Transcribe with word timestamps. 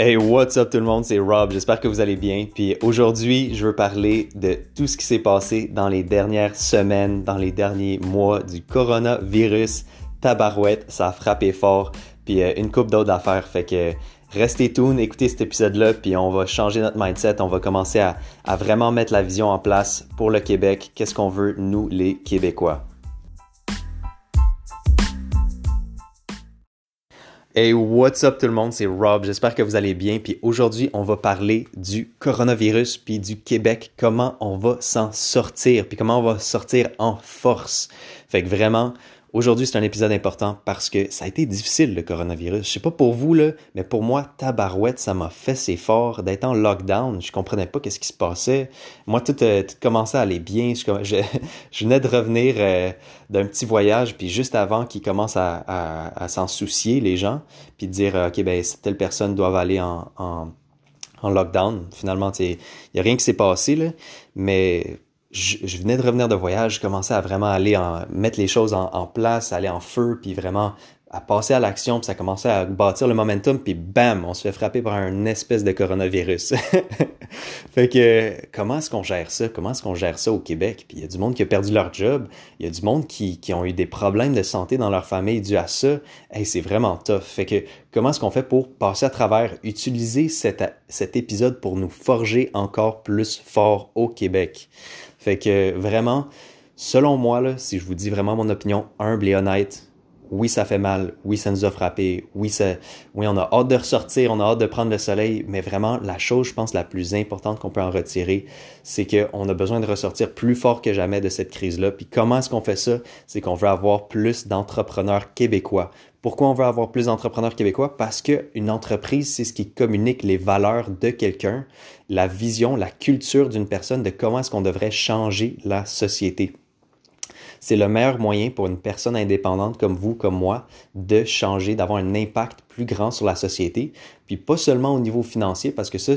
Hey, 0.00 0.16
what's 0.16 0.56
up 0.56 0.70
tout 0.70 0.78
le 0.78 0.84
monde, 0.84 1.04
c'est 1.04 1.18
Rob, 1.18 1.50
j'espère 1.50 1.80
que 1.80 1.88
vous 1.88 1.98
allez 1.98 2.14
bien. 2.14 2.46
Puis 2.54 2.76
aujourd'hui, 2.82 3.52
je 3.56 3.66
veux 3.66 3.74
parler 3.74 4.28
de 4.36 4.56
tout 4.76 4.86
ce 4.86 4.96
qui 4.96 5.04
s'est 5.04 5.18
passé 5.18 5.66
dans 5.66 5.88
les 5.88 6.04
dernières 6.04 6.54
semaines, 6.54 7.24
dans 7.24 7.36
les 7.36 7.50
derniers 7.50 7.98
mois 7.98 8.40
du 8.40 8.62
coronavirus. 8.62 9.86
Tabarouette, 10.20 10.84
ça 10.86 11.08
a 11.08 11.12
frappé 11.12 11.50
fort, 11.50 11.90
puis 12.24 12.44
euh, 12.44 12.52
une 12.56 12.70
coupe 12.70 12.92
d'autres 12.92 13.10
affaires. 13.10 13.44
Fait 13.48 13.64
que 13.64 13.92
restez 14.30 14.72
tuned, 14.72 15.00
écoutez 15.00 15.28
cet 15.28 15.40
épisode-là, 15.40 15.94
puis 15.94 16.16
on 16.16 16.30
va 16.30 16.46
changer 16.46 16.80
notre 16.80 16.96
mindset, 16.96 17.42
on 17.42 17.48
va 17.48 17.58
commencer 17.58 17.98
à, 17.98 18.18
à 18.44 18.54
vraiment 18.54 18.92
mettre 18.92 19.12
la 19.12 19.22
vision 19.22 19.48
en 19.48 19.58
place 19.58 20.06
pour 20.16 20.30
le 20.30 20.38
Québec. 20.38 20.92
Qu'est-ce 20.94 21.12
qu'on 21.12 21.28
veut, 21.28 21.56
nous, 21.58 21.88
les 21.88 22.18
Québécois? 22.18 22.87
Hey, 27.60 27.72
what's 27.72 28.22
up 28.22 28.38
tout 28.38 28.46
le 28.46 28.52
monde, 28.52 28.72
c'est 28.72 28.86
Rob, 28.86 29.24
j'espère 29.24 29.52
que 29.52 29.64
vous 29.64 29.74
allez 29.74 29.92
bien. 29.92 30.20
Puis 30.20 30.38
aujourd'hui, 30.42 30.90
on 30.92 31.02
va 31.02 31.16
parler 31.16 31.66
du 31.76 32.08
coronavirus, 32.20 32.98
puis 32.98 33.18
du 33.18 33.36
Québec, 33.36 33.90
comment 33.96 34.36
on 34.38 34.58
va 34.58 34.76
s'en 34.78 35.10
sortir, 35.10 35.88
puis 35.88 35.96
comment 35.96 36.20
on 36.20 36.22
va 36.22 36.38
sortir 36.38 36.88
en 36.98 37.16
force. 37.20 37.88
Fait 38.28 38.44
que 38.44 38.48
vraiment, 38.48 38.94
Aujourd'hui, 39.34 39.66
c'est 39.66 39.76
un 39.76 39.82
épisode 39.82 40.10
important 40.10 40.58
parce 40.64 40.88
que 40.88 41.10
ça 41.10 41.26
a 41.26 41.28
été 41.28 41.44
difficile 41.44 41.94
le 41.94 42.00
coronavirus. 42.00 42.66
Je 42.66 42.70
sais 42.70 42.80
pas 42.80 42.90
pour 42.90 43.12
vous 43.12 43.34
là, 43.34 43.50
mais 43.74 43.84
pour 43.84 44.02
moi, 44.02 44.24
tabarouette, 44.38 44.98
ça 44.98 45.12
m'a 45.12 45.28
fait 45.28 45.54
c'est 45.54 45.76
fort 45.76 46.22
d'être 46.22 46.44
en 46.44 46.54
lockdown. 46.54 47.20
Je 47.20 47.30
comprenais 47.30 47.66
pas 47.66 47.78
qu'est-ce 47.78 48.00
qui 48.00 48.08
se 48.08 48.14
passait. 48.14 48.70
Moi, 49.06 49.20
tout, 49.20 49.36
euh, 49.42 49.62
commençait 49.82 50.16
à 50.16 50.22
aller 50.22 50.38
bien. 50.38 50.72
Je, 51.02 51.84
venais 51.84 52.00
de 52.00 52.08
revenir 52.08 52.54
euh, 52.56 52.90
d'un 53.28 53.44
petit 53.44 53.66
voyage, 53.66 54.16
puis 54.16 54.30
juste 54.30 54.54
avant 54.54 54.86
qu'ils 54.86 55.02
commencent 55.02 55.36
à, 55.36 56.26
s'en 56.28 56.46
soucier 56.46 57.00
les 57.00 57.18
gens, 57.18 57.42
puis 57.76 57.86
de 57.86 57.92
dire 57.92 58.14
ok 58.28 58.42
ben 58.42 58.64
telle 58.82 58.96
personne 58.96 59.34
doit 59.34 59.58
aller 59.60 59.78
en, 59.78 60.52
lockdown. 61.22 61.86
Finalement, 61.94 62.32
il 62.38 62.56
y 62.94 62.98
a 62.98 63.02
rien 63.02 63.16
qui 63.16 63.24
s'est 63.24 63.34
passé 63.34 63.76
là, 63.76 63.90
mais 64.34 65.00
je, 65.30 65.76
venais 65.76 65.96
de 65.96 66.02
revenir 66.02 66.28
de 66.28 66.34
voyage, 66.34 66.76
je 66.76 66.80
commençais 66.80 67.14
à 67.14 67.20
vraiment 67.20 67.46
aller 67.46 67.76
en, 67.76 68.04
mettre 68.10 68.38
les 68.38 68.48
choses 68.48 68.72
en, 68.72 68.90
en 68.92 69.06
place, 69.06 69.52
aller 69.52 69.68
en 69.68 69.80
feu, 69.80 70.18
puis 70.20 70.34
vraiment 70.34 70.74
à 71.10 71.22
passer 71.22 71.54
à 71.54 71.60
l'action, 71.60 72.00
puis 72.00 72.06
ça 72.06 72.14
commençait 72.14 72.50
à 72.50 72.66
bâtir 72.66 73.08
le 73.08 73.14
momentum, 73.14 73.58
puis 73.58 73.72
bam, 73.72 74.26
on 74.26 74.34
se 74.34 74.42
fait 74.42 74.52
frapper 74.52 74.82
par 74.82 74.92
un 74.92 75.24
espèce 75.24 75.64
de 75.64 75.72
coronavirus. 75.72 76.54
fait 77.70 77.88
que 77.88 78.34
comment 78.52 78.78
est-ce 78.78 78.90
qu'on 78.90 79.02
gère 79.02 79.30
ça? 79.30 79.48
Comment 79.48 79.70
est-ce 79.70 79.82
qu'on 79.82 79.94
gère 79.94 80.18
ça 80.18 80.30
au 80.32 80.38
Québec? 80.38 80.84
Puis 80.86 80.98
il 80.98 81.02
y 81.02 81.04
a 81.04 81.08
du 81.08 81.16
monde 81.16 81.34
qui 81.34 81.42
a 81.42 81.46
perdu 81.46 81.72
leur 81.72 81.94
job, 81.94 82.28
il 82.60 82.66
y 82.66 82.68
a 82.68 82.72
du 82.72 82.82
monde 82.82 83.06
qui, 83.06 83.40
qui 83.40 83.54
ont 83.54 83.64
eu 83.64 83.72
des 83.72 83.86
problèmes 83.86 84.34
de 84.34 84.42
santé 84.42 84.76
dans 84.76 84.90
leur 84.90 85.06
famille 85.06 85.40
dû 85.40 85.56
à 85.56 85.66
ça. 85.66 85.98
Hey, 86.30 86.44
c'est 86.44 86.60
vraiment 86.60 86.98
tough. 86.98 87.22
Fait 87.22 87.46
que 87.46 87.64
comment 87.90 88.10
est-ce 88.10 88.20
qu'on 88.20 88.30
fait 88.30 88.42
pour 88.42 88.68
passer 88.68 89.06
à 89.06 89.10
travers, 89.10 89.54
utiliser 89.62 90.28
cet, 90.28 90.62
cet 90.88 91.16
épisode 91.16 91.60
pour 91.60 91.76
nous 91.76 91.88
forger 91.88 92.50
encore 92.52 93.02
plus 93.02 93.40
fort 93.42 93.90
au 93.94 94.08
Québec? 94.08 94.68
Fait 95.18 95.38
que 95.38 95.72
vraiment, 95.72 96.26
selon 96.76 97.16
moi, 97.16 97.40
là, 97.40 97.56
si 97.56 97.78
je 97.78 97.84
vous 97.86 97.94
dis 97.94 98.10
vraiment 98.10 98.36
mon 98.36 98.50
opinion 98.50 98.86
humble 98.98 99.26
et 99.26 99.34
honnête, 99.34 99.87
oui, 100.30 100.48
ça 100.48 100.64
fait 100.64 100.78
mal. 100.78 101.14
Oui, 101.24 101.36
ça 101.36 101.50
nous 101.50 101.64
a 101.64 101.70
frappé. 101.70 102.26
Oui, 102.34 102.48
ça, 102.50 102.74
oui, 103.14 103.26
on 103.26 103.36
a 103.36 103.48
hâte 103.52 103.68
de 103.68 103.76
ressortir, 103.76 104.32
on 104.32 104.40
a 104.40 104.44
hâte 104.44 104.58
de 104.58 104.66
prendre 104.66 104.90
le 104.90 104.98
soleil. 104.98 105.44
Mais 105.48 105.60
vraiment, 105.60 105.98
la 105.98 106.18
chose, 106.18 106.48
je 106.48 106.54
pense, 106.54 106.74
la 106.74 106.84
plus 106.84 107.14
importante 107.14 107.58
qu'on 107.60 107.70
peut 107.70 107.82
en 107.82 107.90
retirer, 107.90 108.46
c'est 108.82 109.06
qu'on 109.06 109.48
a 109.48 109.54
besoin 109.54 109.80
de 109.80 109.86
ressortir 109.86 110.32
plus 110.32 110.54
fort 110.54 110.82
que 110.82 110.92
jamais 110.92 111.20
de 111.20 111.28
cette 111.28 111.50
crise-là. 111.50 111.90
Puis 111.90 112.06
comment 112.06 112.38
est-ce 112.38 112.50
qu'on 112.50 112.60
fait 112.60 112.76
ça? 112.76 112.98
C'est 113.26 113.40
qu'on 113.40 113.54
veut 113.54 113.68
avoir 113.68 114.08
plus 114.08 114.46
d'entrepreneurs 114.46 115.34
québécois. 115.34 115.90
Pourquoi 116.20 116.48
on 116.48 116.54
veut 116.54 116.64
avoir 116.64 116.90
plus 116.90 117.06
d'entrepreneurs 117.06 117.54
québécois? 117.54 117.96
Parce 117.96 118.22
qu'une 118.22 118.70
entreprise, 118.70 119.32
c'est 119.32 119.44
ce 119.44 119.52
qui 119.52 119.70
communique 119.70 120.24
les 120.24 120.36
valeurs 120.36 120.90
de 120.90 121.10
quelqu'un, 121.10 121.64
la 122.08 122.26
vision, 122.26 122.74
la 122.74 122.90
culture 122.90 123.48
d'une 123.48 123.68
personne 123.68 124.02
de 124.02 124.10
comment 124.10 124.40
est-ce 124.40 124.50
qu'on 124.50 124.60
devrait 124.60 124.90
changer 124.90 125.56
la 125.64 125.84
société 125.84 126.54
c'est 127.60 127.76
le 127.76 127.88
meilleur 127.88 128.18
moyen 128.18 128.50
pour 128.50 128.66
une 128.66 128.78
personne 128.78 129.16
indépendante 129.16 129.78
comme 129.78 129.94
vous, 129.94 130.14
comme 130.14 130.36
moi, 130.36 130.66
de 130.94 131.24
changer, 131.24 131.74
d'avoir 131.74 131.98
un 131.98 132.14
impact 132.14 132.60
plus 132.68 132.84
grand 132.84 133.10
sur 133.10 133.26
la 133.26 133.34
société. 133.34 133.92
Puis 134.26 134.36
pas 134.36 134.56
seulement 134.56 134.94
au 134.94 135.00
niveau 135.00 135.22
financier, 135.22 135.70
parce 135.70 135.90
que 135.90 135.98
ça, 135.98 136.12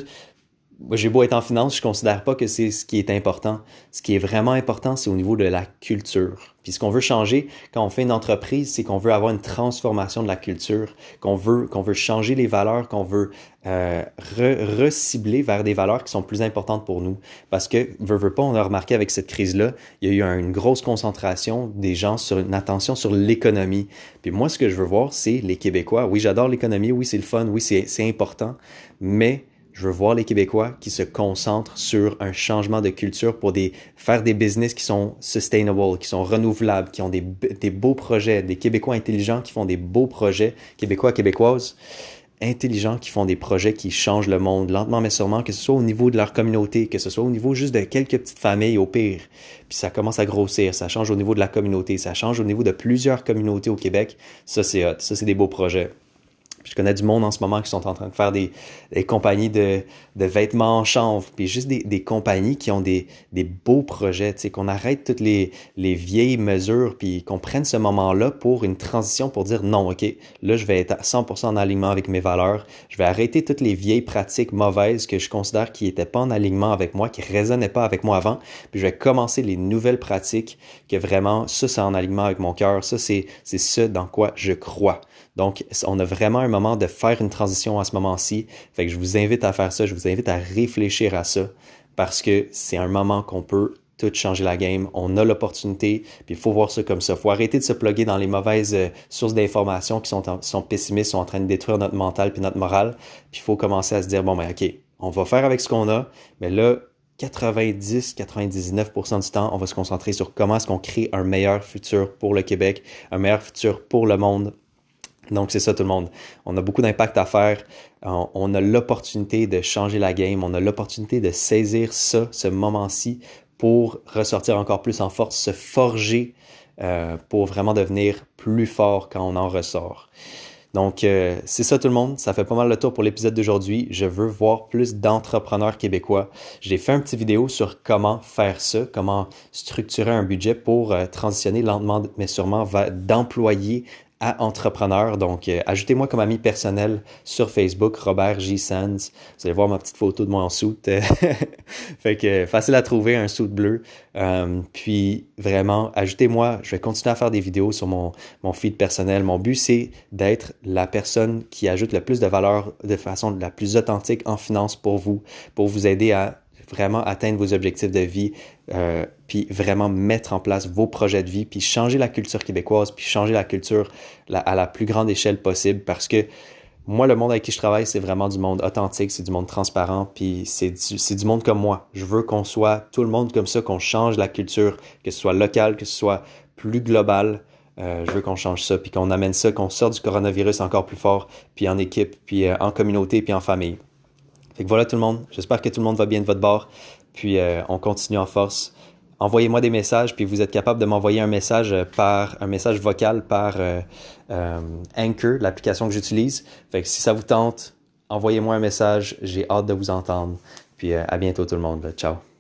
j'ai 0.94 1.10
beau 1.10 1.24
être 1.24 1.34
en 1.34 1.42
finance, 1.42 1.78
je 1.78 1.82
considère 1.82 2.24
pas 2.24 2.36
que 2.36 2.48
c'est 2.48 2.72
ce 2.72 2.86
qui 2.86 3.00
est 3.00 3.10
important. 3.10 3.62
Ce 3.92 4.02
qui 4.02 4.16
est 4.16 4.20
vraiment 4.20 4.52
important, 4.52 4.96
c'est 4.96 5.10
au 5.10 5.16
niveau 5.16 5.36
de 5.36 5.44
la 5.44 5.66
culture. 5.66 6.56
Puis 6.64 6.74
ce 6.74 6.80
qu'on 6.80 6.90
veut 6.90 7.02
changer 7.02 7.48
quand 7.74 7.84
on 7.84 7.90
fait 7.90 8.04
une 8.04 8.12
entreprise, 8.12 8.74
c'est 8.74 8.84
qu'on 8.84 8.98
veut 8.98 9.12
avoir 9.12 9.32
une 9.32 9.42
transformation 9.42 10.22
de 10.22 10.28
la 10.28 10.36
culture, 10.36 10.94
qu'on 11.20 11.36
veut 11.36 11.68
qu'on 11.68 11.82
veut 11.82 11.94
changer 11.94 12.36
les 12.36 12.48
valeurs, 12.48 12.88
qu'on 12.88 13.04
veut 13.04 13.32
euh, 13.66 14.04
recibler 14.38 15.42
vers 15.42 15.64
des 15.64 15.74
valeurs 15.74 16.04
qui 16.04 16.12
sont 16.12 16.22
plus 16.22 16.42
importantes 16.42 16.86
pour 16.86 17.02
nous. 17.02 17.18
Parce 17.50 17.68
que 17.68 17.90
veut, 18.00 18.18
veut 18.18 18.34
pas, 18.34 18.44
on 18.44 18.56
a 18.56 18.64
remarqué 18.64 18.94
avec 18.94 19.12
cette 19.12 19.28
crise-là, 19.28 19.74
il 20.02 20.14
y 20.14 20.22
a 20.22 20.36
eu 20.36 20.40
une 20.40 20.52
grosse 20.52 20.82
concentration 20.82 21.72
des 21.76 21.96
gens 21.96 22.18
sur 22.18 22.40
une 22.40 22.54
attention 22.54 22.96
sur 22.96 23.12
l'économie. 23.12 23.88
Puis 24.22 24.32
moi, 24.32 24.50
ce 24.50 24.58
que 24.58 24.70
je 24.70 24.76
veux 24.76 24.86
voir, 24.86 25.14
c'est 25.14 25.42
les 25.42 25.58
Québécois. 25.58 26.06
Oui, 26.06 26.20
j'adore 26.20 26.48
l'économie, 26.48 26.92
oui, 26.92 27.06
c'est 27.06 27.18
le 27.18 27.24
fun, 27.24 27.48
oui, 27.48 27.62
c'est 27.62 28.08
important, 28.08 28.56
mais 29.00 29.46
je 29.74 29.88
veux 29.88 29.94
voir 29.94 30.16
les 30.16 30.24
Québécois 30.24 30.76
qui 30.80 30.90
se 30.90 31.04
concentrent 31.04 31.78
sur 31.78 32.18
un 32.20 32.32
changement 32.32 32.82
de 32.82 32.90
culture 32.90 33.38
pour 33.38 33.54
faire 33.96 34.24
des 34.24 34.34
business 34.34 34.74
qui 34.74 34.84
sont 34.84 35.16
sustainable, 35.20 35.98
qui 36.00 36.08
sont 36.08 36.24
renouvelables, 36.24 36.92
qui 36.92 37.02
ont 37.02 37.10
des, 37.10 37.22
des 37.22 37.70
beaux 37.70 37.96
projets, 37.96 38.44
des 38.44 38.58
Québécois 38.58 38.96
intelligents 38.96 39.42
qui 39.42 39.52
font 39.52 39.66
des 39.66 39.78
beaux 39.78 40.08
projets, 40.08 40.56
Québécois, 40.78 41.14
Québécoises 41.14 41.76
intelligents 42.42 42.98
qui 42.98 43.12
font 43.12 43.26
des 43.26 43.36
projets 43.36 43.74
qui 43.74 43.92
changent 43.92 44.28
le 44.28 44.40
monde 44.40 44.72
lentement 44.72 45.00
mais 45.00 45.10
sûrement, 45.10 45.44
que 45.44 45.54
ce 45.54 45.62
soit 45.62 45.76
au 45.76 45.84
niveau 45.84 46.10
de 46.10 46.18
leur 46.18 46.34
communauté, 46.34 46.88
que 46.88 46.98
ce 46.98 47.10
soit 47.10 47.24
au 47.24 47.30
niveau 47.30 47.54
juste 47.54 47.74
de 47.74 47.82
quelques 47.82 48.18
petites 48.18 48.40
familles 48.40 48.78
au 48.78 48.86
pire. 48.86 49.22
Puis 49.70 49.78
ça 49.78 49.90
commence 49.90 50.20
à 50.20 50.26
grossir, 50.26 50.74
ça 50.74 50.88
change 50.88 51.12
au 51.12 51.16
niveau 51.16 51.36
de 51.36 51.40
la 51.40 51.48
communauté, 51.48 51.98
ça 51.98 52.14
change 52.14 52.40
au 52.40 52.44
niveau 52.44 52.64
de 52.64 52.72
plusieurs 52.72 53.24
communautés 53.24 53.70
au 53.70 53.76
Québec. 53.76 54.18
Ça, 54.46 54.64
c'est 54.64 54.86
hot. 54.86 54.96
Ça, 55.00 55.16
c'est 55.16 55.26
des 55.26 55.36
beaux 55.36 55.48
projets 55.48 55.92
je 56.64 56.76
connais 56.76 56.94
du 56.94 57.04
monde 57.04 57.24
en 57.24 57.32
ce 57.32 57.40
moment 57.42 57.62
qui 57.62 57.70
sont 57.70 57.88
en 57.88 57.94
train 57.94 58.08
de 58.08 58.16
faire 58.16 58.32
des, 58.32 58.52
compagnies 59.08 59.50
de, 59.50 59.84
vêtements 60.16 60.80
en 60.80 60.84
chanvre, 60.84 61.28
puis 61.36 61.48
juste 61.48 61.68
des, 61.68 62.04
compagnies 62.04 62.58
qui 62.58 62.72
ont 62.72 62.82
des, 62.82 63.08
beaux 63.66 63.84
projets, 63.84 64.34
tu 64.34 64.50
qu'on 64.52 64.68
arrête 64.68 65.04
toutes 65.04 65.20
les, 65.20 65.52
les 65.78 65.96
vieilles 65.96 66.38
mesures, 66.38 66.96
puis 66.98 67.24
qu'on 67.24 67.40
prenne 67.40 67.66
ce 67.66 67.78
moment-là 67.78 68.32
pour 68.32 68.64
une 68.64 68.76
transition, 68.76 69.30
pour 69.30 69.44
dire 69.44 69.64
non, 69.64 69.90
ok, 69.90 70.06
là 70.42 70.58
je 70.58 70.66
vais 70.66 70.80
être 70.80 70.92
à 70.92 71.02
100% 71.02 71.48
en 71.48 71.56
alignement 71.56 71.90
avec 71.90 72.08
mes 72.08 72.20
valeurs, 72.20 72.66
je 72.90 72.98
vais 72.98 73.06
arrêter 73.06 73.44
toutes 73.44 73.62
les 73.62 73.74
vieilles 73.74 74.02
pratiques 74.02 74.52
mauvaises 74.52 75.08
que 75.08 75.20
je 75.20 75.30
considère 75.30 75.72
qui 75.72 75.86
n'étaient 75.86 76.06
pas 76.06 76.20
en 76.20 76.32
alignement 76.32 76.72
avec 76.72 76.94
moi, 76.94 77.10
qui 77.10 77.22
résonnaient 77.22 77.70
pas 77.70 77.86
avec 77.86 78.04
moi 78.04 78.18
avant, 78.18 78.40
puis 78.72 78.80
je 78.80 78.86
vais 78.86 78.96
commencer 78.96 79.42
les 79.42 79.58
nouvelles 79.58 80.00
pratiques 80.00 80.58
que 80.90 80.98
vraiment, 80.98 81.48
ça 81.48 81.68
c'est 81.68 81.82
en 81.82 81.94
alignement 81.94 82.26
avec 82.26 82.40
mon 82.40 82.54
cœur, 82.54 82.84
ça 82.84 82.98
c'est 82.98 83.28
ce 83.44 83.82
dans 83.82 84.08
quoi 84.08 84.32
je 84.36 84.54
crois. 84.54 85.02
Donc, 85.36 85.64
on 85.88 86.00
a 86.00 86.04
vraiment 86.04 86.40
un 86.40 86.48
moment 86.48 86.76
de 86.76 86.88
faire 86.88 87.22
une 87.22 87.30
transition 87.30 87.80
à 87.80 87.86
ce 87.86 87.96
moment-ci. 87.96 88.48
Fait 88.74 88.90
je 88.90 88.98
vous 88.98 89.18
invite 89.18 89.44
à 89.44 89.54
faire 89.54 89.72
ça, 89.72 89.86
je 89.86 89.94
vous 89.94 90.08
invite 90.08 90.28
à 90.28 90.38
réfléchir 90.38 91.16
à 91.16 91.24
ça 91.24 91.48
parce 91.96 92.22
que 92.22 92.48
c'est 92.52 92.78
un 92.78 92.88
moment 92.88 93.24
qu'on 93.24 93.42
peut 93.42 93.76
tout 93.98 94.12
changer 94.14 94.44
la 94.44 94.58
game. 94.58 94.90
On 94.94 95.16
a 95.18 95.24
l'opportunité, 95.24 96.04
puis 96.26 96.36
il 96.36 96.36
faut 96.36 96.52
voir 96.52 96.72
ça 96.72 96.84
comme 96.84 97.02
ça. 97.02 97.14
Il 97.14 97.20
faut 97.20 97.30
arrêter 97.30 97.60
de 97.60 97.64
se 97.64 97.74
plugger 97.74 98.06
dans 98.06 98.18
les 98.18 98.28
mauvaises 98.28 98.74
euh, 98.74 98.90
sources 99.10 99.34
d'informations 99.34 100.02
qui 100.02 100.10
sont, 100.10 100.24
sont 100.42 100.62
pessimistes, 100.64 101.12
sont 101.12 101.20
en 101.20 101.26
train 101.26 101.40
de 101.40 101.46
détruire 101.46 101.78
notre 101.78 101.96
mental 101.96 102.34
puis 102.34 102.42
notre 102.42 102.58
morale. 102.58 102.98
Puis 103.32 103.42
il 103.42 103.44
faut 103.44 103.56
commencer 103.56 103.96
à 103.96 104.02
se 104.02 104.08
dire, 104.08 104.24
bon, 104.24 104.36
ben 104.36 104.50
OK, 104.50 104.74
on 105.00 105.12
va 105.12 105.26
faire 105.26 105.46
avec 105.46 105.62
ce 105.62 105.70
qu'on 105.70 105.88
a, 105.90 106.08
mais 106.40 106.50
là, 106.50 106.78
90-99% 107.20 109.24
du 109.24 109.30
temps, 109.30 109.52
on 109.54 109.58
va 109.58 109.68
se 109.68 109.76
concentrer 109.76 110.14
sur 110.14 110.34
comment 110.34 110.56
est-ce 110.56 110.66
qu'on 110.66 110.80
crée 110.80 111.10
un 111.14 111.24
meilleur 111.24 111.64
futur 111.64 112.16
pour 112.16 112.34
le 112.34 112.42
Québec, 112.42 112.82
un 113.12 113.20
meilleur 113.20 113.44
futur 113.44 113.86
pour 113.86 114.08
le 114.08 114.18
monde, 114.18 114.56
donc, 115.32 115.52
c'est 115.52 115.60
ça 115.60 115.74
tout 115.74 115.84
le 115.84 115.90
monde. 115.90 116.10
On 116.46 116.56
a 116.58 116.62
beaucoup 116.62 116.82
d'impact 116.82 117.18
à 117.18 117.26
faire. 117.26 117.64
On, 118.04 118.54
a 118.54 118.62
l'opportunité 118.62 119.48
de 119.48 119.62
changer 119.62 119.98
la 119.98 120.14
game. 120.14 120.44
On 120.44 120.54
a 120.54 120.60
l'opportunité 120.60 121.22
de 121.22 121.32
saisir 121.32 121.94
ça, 121.94 122.28
ce 122.32 122.48
moment-ci, 122.50 123.20
pour 123.58 124.00
ressortir 124.06 124.58
encore 124.58 124.82
plus 124.82 125.02
en 125.02 125.10
force, 125.10 125.38
se 125.38 125.52
forger 125.52 126.34
euh, 126.82 127.16
pour 127.30 127.46
vraiment 127.46 127.74
devenir 127.74 128.26
plus 128.36 128.66
fort 128.66 129.08
quand 129.08 129.26
on 129.26 129.36
en 129.36 129.48
ressort. 129.48 130.10
Donc, 130.74 131.04
euh, 131.04 131.40
c'est 131.46 131.64
ça 131.64 131.78
tout 131.78 131.88
le 131.88 131.94
monde. 131.94 132.18
Ça 132.18 132.34
fait 132.34 132.46
pas 132.46 132.56
mal 132.56 132.70
le 132.70 132.78
tour 132.78 132.94
pour 132.94 133.04
l'épisode 133.04 133.34
d'aujourd'hui. 133.34 133.88
Je 133.92 134.06
veux 134.06 134.28
voir 134.28 134.68
plus 134.68 134.96
d'entrepreneurs 134.96 135.78
québécois. 135.78 136.30
J'ai 136.62 136.78
fait 136.78 136.94
un 136.94 137.00
petit 137.02 137.18
vidéo 137.18 137.48
sur 137.48 137.84
comment 137.84 138.20
faire 138.20 138.60
ça, 138.62 138.86
comment 138.92 139.28
structurer 139.52 140.12
un 140.12 140.24
budget 140.24 140.56
pour 140.56 140.94
euh, 140.94 141.06
transitionner 141.08 141.62
lentement 141.62 142.04
mais 142.18 142.28
sûrement 142.28 142.68
d'employés 142.92 143.86
à 144.22 144.42
entrepreneur. 144.42 145.18
Donc, 145.18 145.50
euh, 145.50 145.60
ajoutez-moi 145.66 146.08
comme 146.08 146.22
ami 146.22 146.38
personnel 146.38 147.02
sur 147.26 147.50
Facebook, 147.50 147.98
Robert 147.98 148.40
J. 148.40 148.58
Sands. 148.58 149.12
Vous 149.38 149.46
allez 149.46 149.54
voir 149.54 149.68
ma 149.68 149.80
petite 149.80 149.98
photo 149.98 150.24
de 150.24 150.30
moi 150.30 150.44
en 150.44 150.50
soute. 150.50 150.88
fait 152.00 152.16
que 152.16 152.46
facile 152.46 152.76
à 152.76 152.84
trouver, 152.84 153.16
un 153.16 153.28
soute 153.28 153.52
bleu. 153.52 153.82
Euh, 154.16 154.62
puis, 154.72 155.26
vraiment, 155.38 155.92
ajoutez-moi. 155.96 156.60
Je 156.62 156.72
vais 156.72 156.80
continuer 156.80 157.12
à 157.12 157.16
faire 157.16 157.32
des 157.32 157.40
vidéos 157.40 157.72
sur 157.72 157.88
mon, 157.88 158.12
mon 158.44 158.54
feed 158.54 158.78
personnel. 158.78 159.24
Mon 159.24 159.40
but, 159.40 159.56
c'est 159.56 159.92
d'être 160.12 160.54
la 160.64 160.86
personne 160.88 161.44
qui 161.50 161.68
ajoute 161.68 161.92
le 161.92 162.02
plus 162.02 162.20
de 162.20 162.28
valeur 162.28 162.74
de 162.84 162.96
façon 162.96 163.36
la 163.36 163.50
plus 163.50 163.76
authentique 163.76 164.22
en 164.26 164.38
finance 164.38 164.76
pour 164.76 165.00
vous, 165.00 165.24
pour 165.56 165.68
vous 165.68 165.88
aider 165.88 166.12
à 166.12 166.41
vraiment 166.72 167.04
atteindre 167.04 167.38
vos 167.38 167.54
objectifs 167.54 167.92
de 167.92 168.00
vie, 168.00 168.34
euh, 168.74 169.06
puis 169.28 169.48
vraiment 169.50 169.90
mettre 169.90 170.34
en 170.34 170.40
place 170.40 170.68
vos 170.68 170.88
projets 170.88 171.24
de 171.24 171.30
vie, 171.30 171.46
puis 171.46 171.62
changer 171.62 171.98
la 171.98 172.08
culture 172.08 172.44
québécoise, 172.44 172.92
puis 172.92 173.06
changer 173.06 173.34
la 173.34 173.44
culture 173.44 173.92
à 174.34 174.56
la 174.56 174.68
plus 174.68 174.86
grande 174.86 175.10
échelle 175.10 175.42
possible 175.42 175.82
parce 175.82 176.08
que 176.08 176.26
moi, 176.88 177.06
le 177.06 177.16
monde 177.16 177.32
avec 177.32 177.44
qui 177.44 177.52
je 177.52 177.58
travaille, 177.58 177.86
c'est 177.86 178.00
vraiment 178.00 178.28
du 178.28 178.40
monde 178.40 178.62
authentique, 178.64 179.12
c'est 179.12 179.24
du 179.24 179.32
monde 179.32 179.48
transparent, 179.48 180.12
puis 180.16 180.44
c'est 180.46 180.72
du, 180.72 181.16
du 181.16 181.26
monde 181.26 181.44
comme 181.44 181.60
moi. 181.60 181.88
Je 181.94 182.06
veux 182.06 182.24
qu'on 182.24 182.44
soit 182.44 182.88
tout 182.92 183.04
le 183.04 183.10
monde 183.10 183.32
comme 183.32 183.46
ça, 183.46 183.62
qu'on 183.62 183.78
change 183.78 184.18
la 184.18 184.28
culture, 184.28 184.78
que 185.04 185.12
ce 185.12 185.20
soit 185.20 185.34
local, 185.34 185.78
que 185.78 185.86
ce 185.86 185.96
soit 185.96 186.24
plus 186.56 186.82
global. 186.82 187.44
Euh, 187.78 188.04
je 188.06 188.12
veux 188.12 188.22
qu'on 188.22 188.36
change 188.36 188.64
ça, 188.64 188.78
puis 188.78 188.90
qu'on 188.90 189.12
amène 189.12 189.34
ça, 189.34 189.52
qu'on 189.52 189.70
sorte 189.70 189.94
du 189.94 190.02
coronavirus 190.02 190.60
encore 190.60 190.86
plus 190.86 190.98
fort, 190.98 191.28
puis 191.56 191.70
en 191.70 191.78
équipe, 191.78 192.16
puis 192.26 192.48
euh, 192.48 192.56
en 192.60 192.72
communauté, 192.72 193.22
puis 193.22 193.34
en 193.34 193.42
famille. 193.42 193.78
Voilà 194.68 194.86
tout 194.86 194.96
le 194.96 195.02
monde. 195.02 195.26
J'espère 195.32 195.62
que 195.62 195.70
tout 195.70 195.80
le 195.80 195.86
monde 195.86 195.98
va 195.98 196.06
bien 196.06 196.22
de 196.22 196.26
votre 196.26 196.40
bord. 196.40 196.70
Puis 197.14 197.38
euh, 197.38 197.62
on 197.70 197.78
continue 197.78 198.18
en 198.18 198.26
force. 198.26 198.74
Envoyez-moi 199.20 199.62
des 199.62 199.70
messages, 199.70 200.16
puis 200.16 200.26
vous 200.26 200.42
êtes 200.42 200.50
capable 200.50 200.80
de 200.80 200.86
m'envoyer 200.86 201.22
un 201.22 201.28
message 201.28 201.76
par 201.96 202.38
un 202.42 202.48
message 202.48 202.80
vocal 202.80 203.24
par 203.28 203.56
euh, 203.60 203.80
euh, 204.32 204.60
Anchor, 204.98 205.38
l'application 205.40 205.88
que 205.88 205.94
j'utilise. 205.94 206.44
Fait 206.72 206.82
que 206.82 206.88
si 206.88 207.02
ça 207.02 207.14
vous 207.14 207.22
tente, 207.22 207.76
envoyez-moi 208.10 208.56
un 208.56 208.60
message. 208.60 209.18
J'ai 209.22 209.46
hâte 209.50 209.68
de 209.68 209.74
vous 209.74 209.92
entendre. 209.92 210.38
Puis 210.78 210.96
à 210.96 211.18
bientôt 211.18 211.46
tout 211.46 211.56
le 211.56 211.62
monde. 211.62 211.94
Ciao. 211.96 212.31